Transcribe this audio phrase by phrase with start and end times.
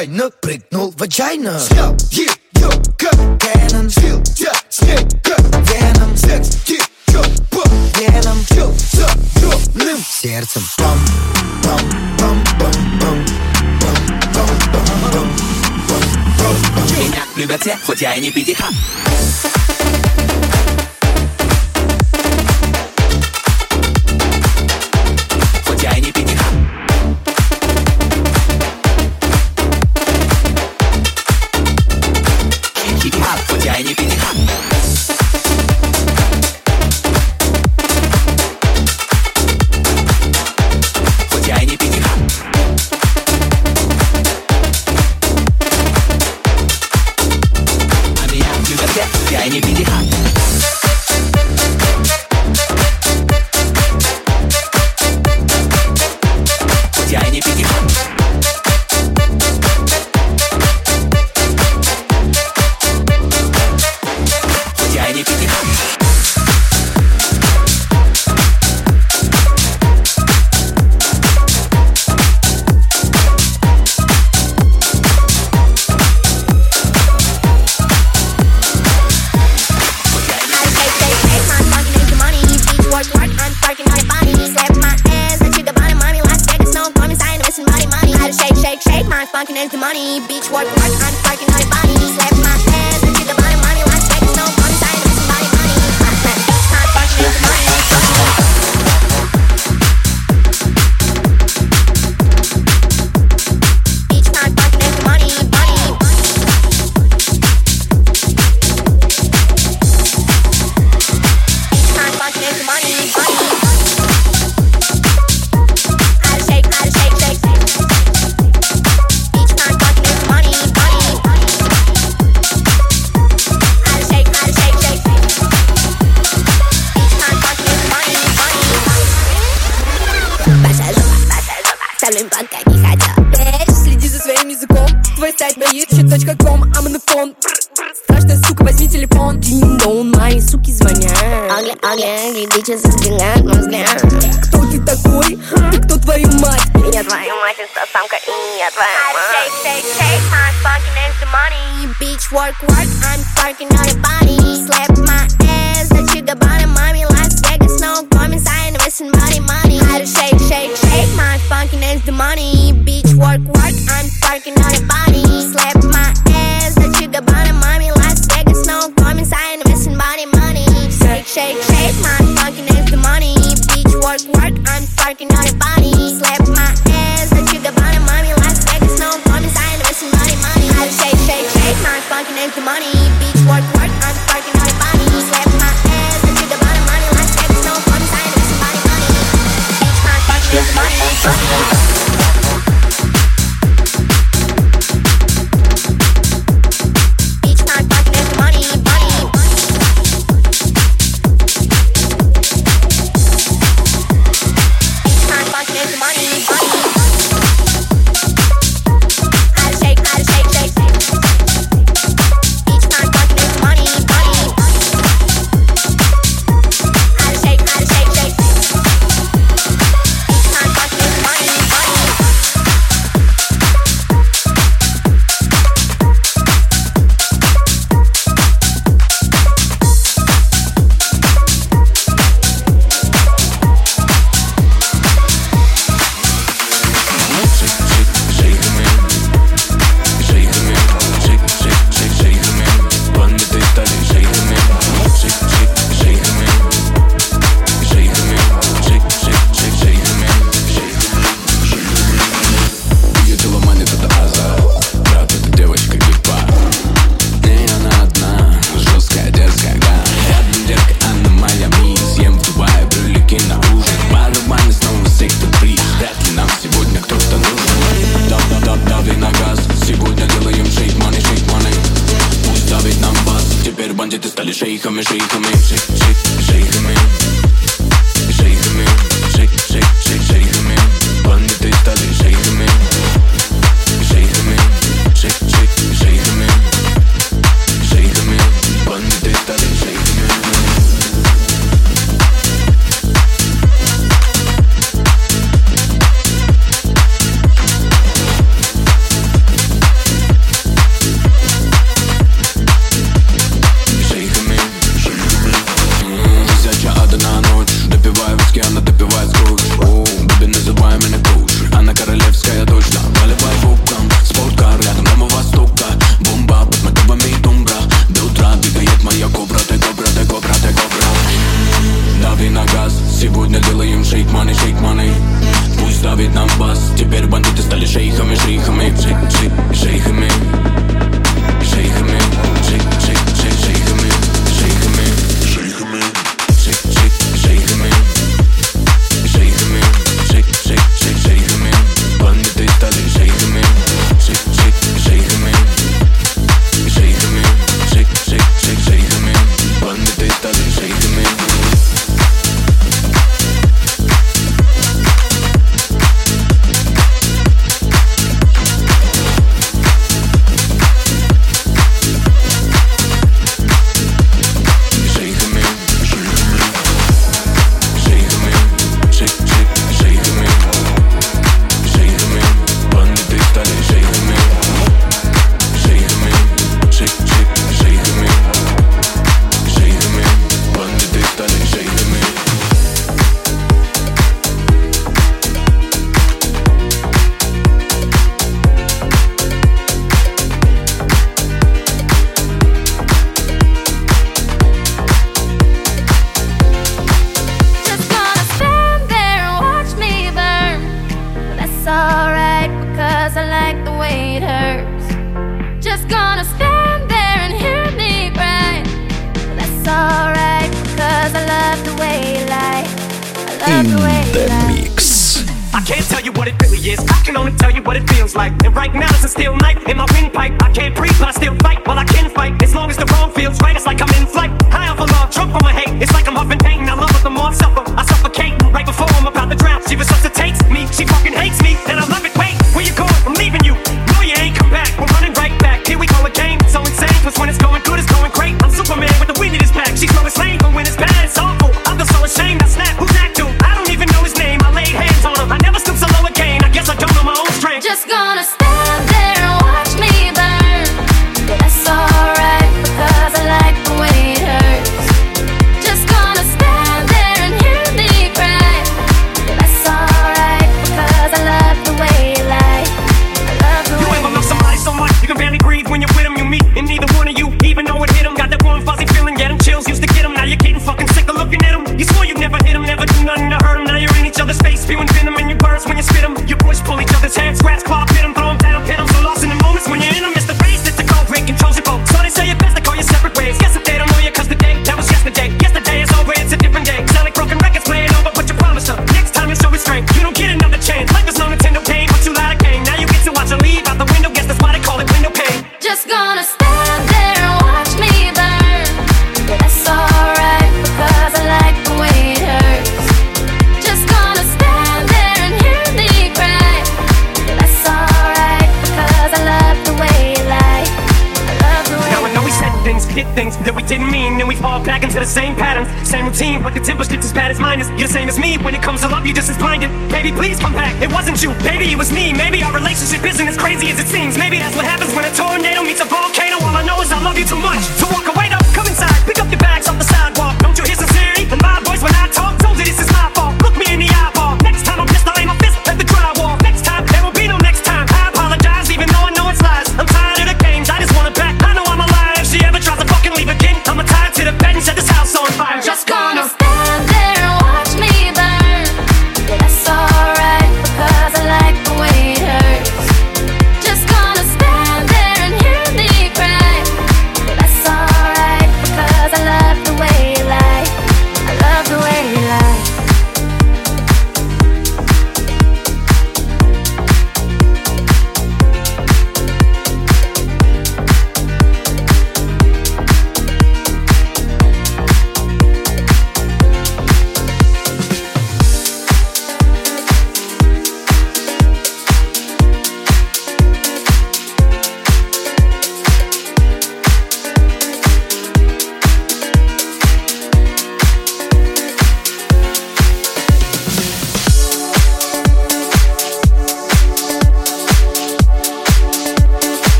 [0.00, 1.58] Чайно прыгнул в отчаянно.
[1.58, 6.16] Снял ее как Кэнон Слил тебя с ней как Веном.
[6.16, 7.62] Секс течет по
[7.98, 10.62] венам Чел с огромным сердцем.
[10.78, 10.98] Пам,
[11.64, 11.80] пам,
[12.18, 13.26] пам, пам,
[15.02, 15.28] пам
[16.96, 18.66] Меня любят все, хоть я и не пятиха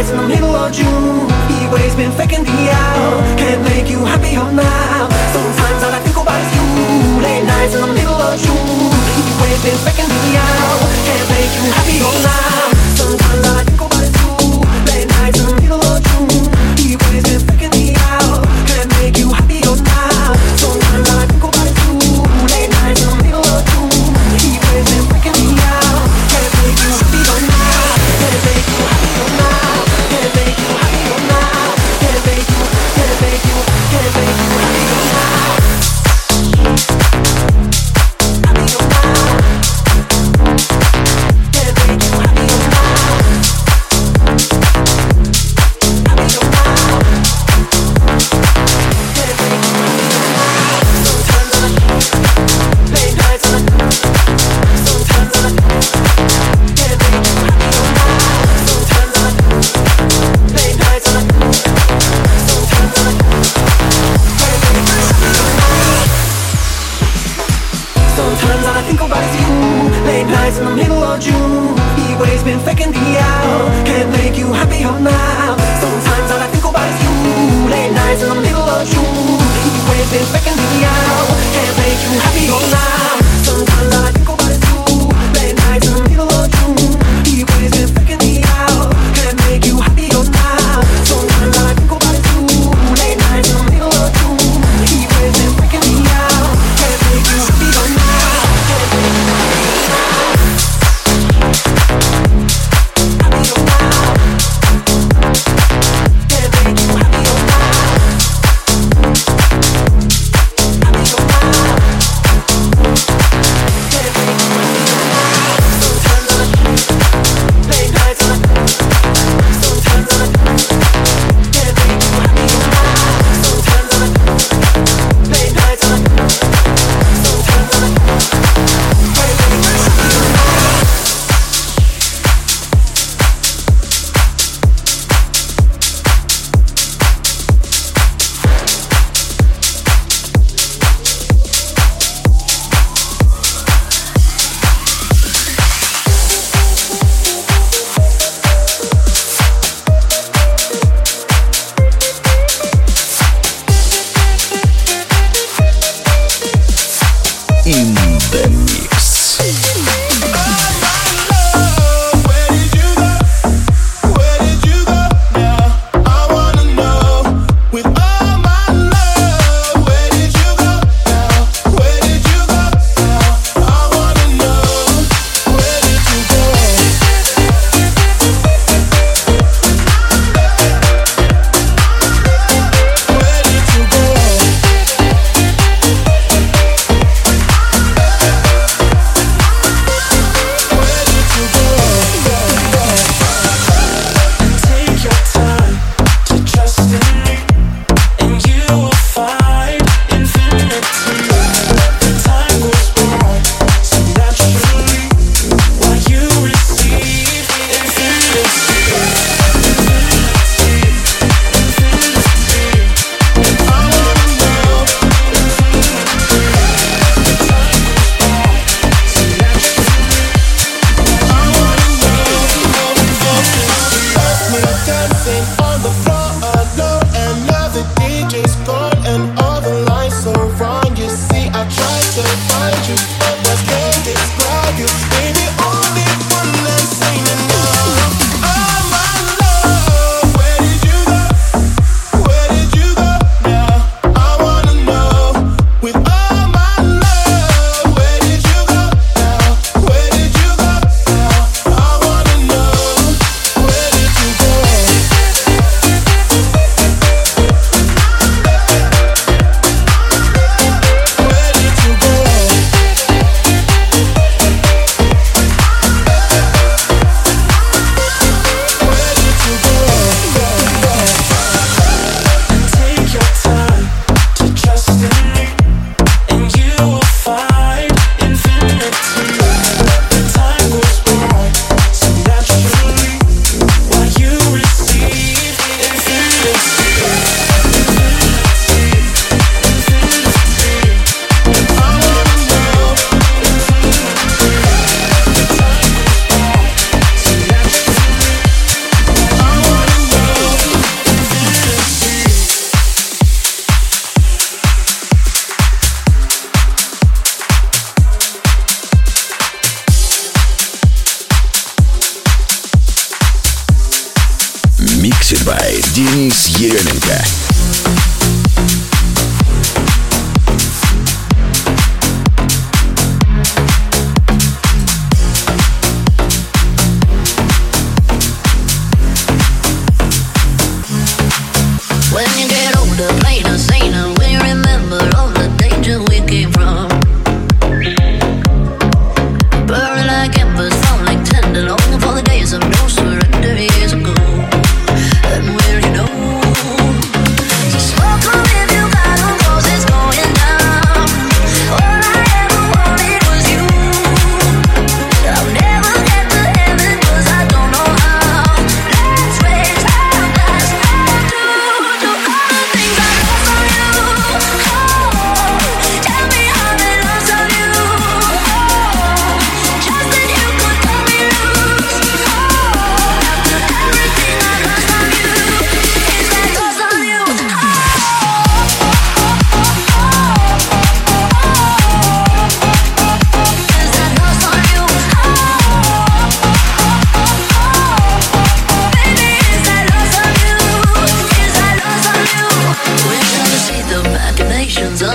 [0.00, 1.28] nights in the middle of June.
[1.48, 5.08] He been faking me out Can't make you happier now.
[5.32, 7.22] Sometimes all I think about is you.
[7.22, 8.92] Late nights in the middle of June.
[9.14, 12.49] He been faking me out Can't make you happier now.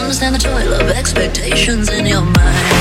[0.06, 2.75] understand the toil of expectations in your mind.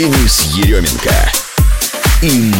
[0.00, 1.30] Денис Еременко.
[2.22, 2.59] In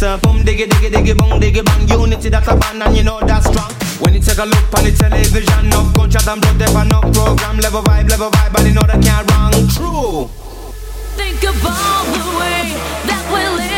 [0.00, 1.88] it's a boom diggy diggy diggy boom diggy bang.
[1.88, 3.72] Unity that's a band and you know that's strong.
[4.00, 7.58] When you take a look on the television No gunshot and blood there no program.
[7.58, 10.30] Level vibe, level vibe and you know that can't wrong True.
[11.18, 12.78] Think of all the way
[13.10, 13.77] that we live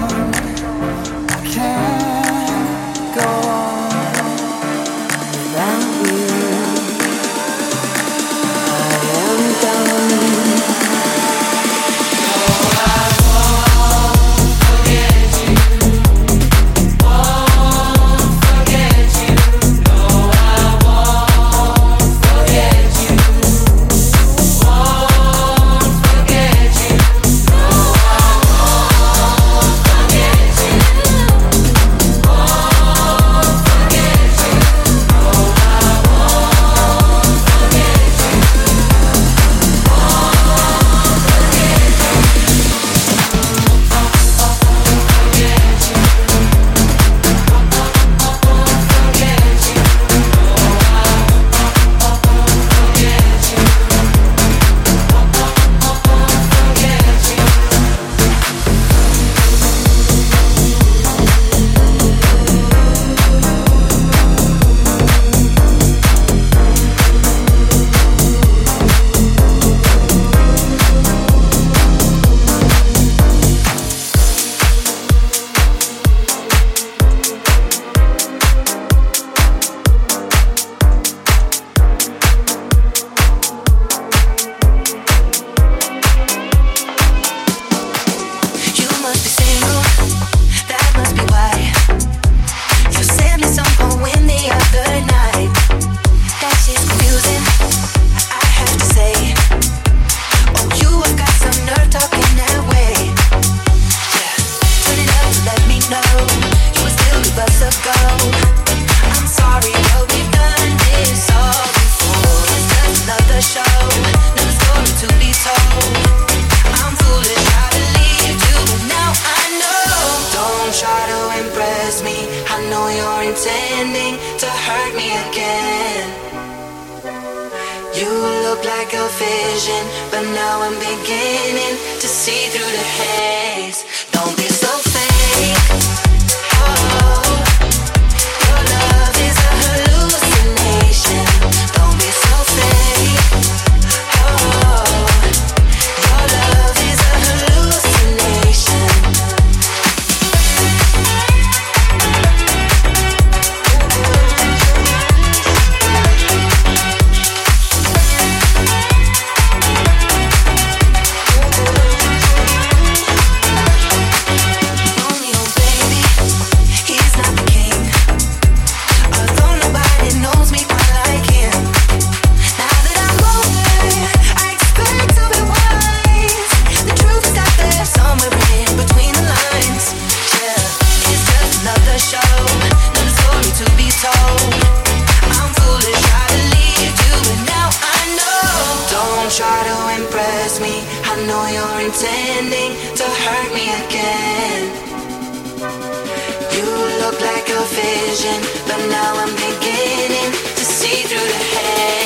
[191.11, 194.61] I know you're intending to hurt me again.
[196.55, 196.67] You
[197.03, 202.00] look like a vision, but now I'm beginning to see through the head.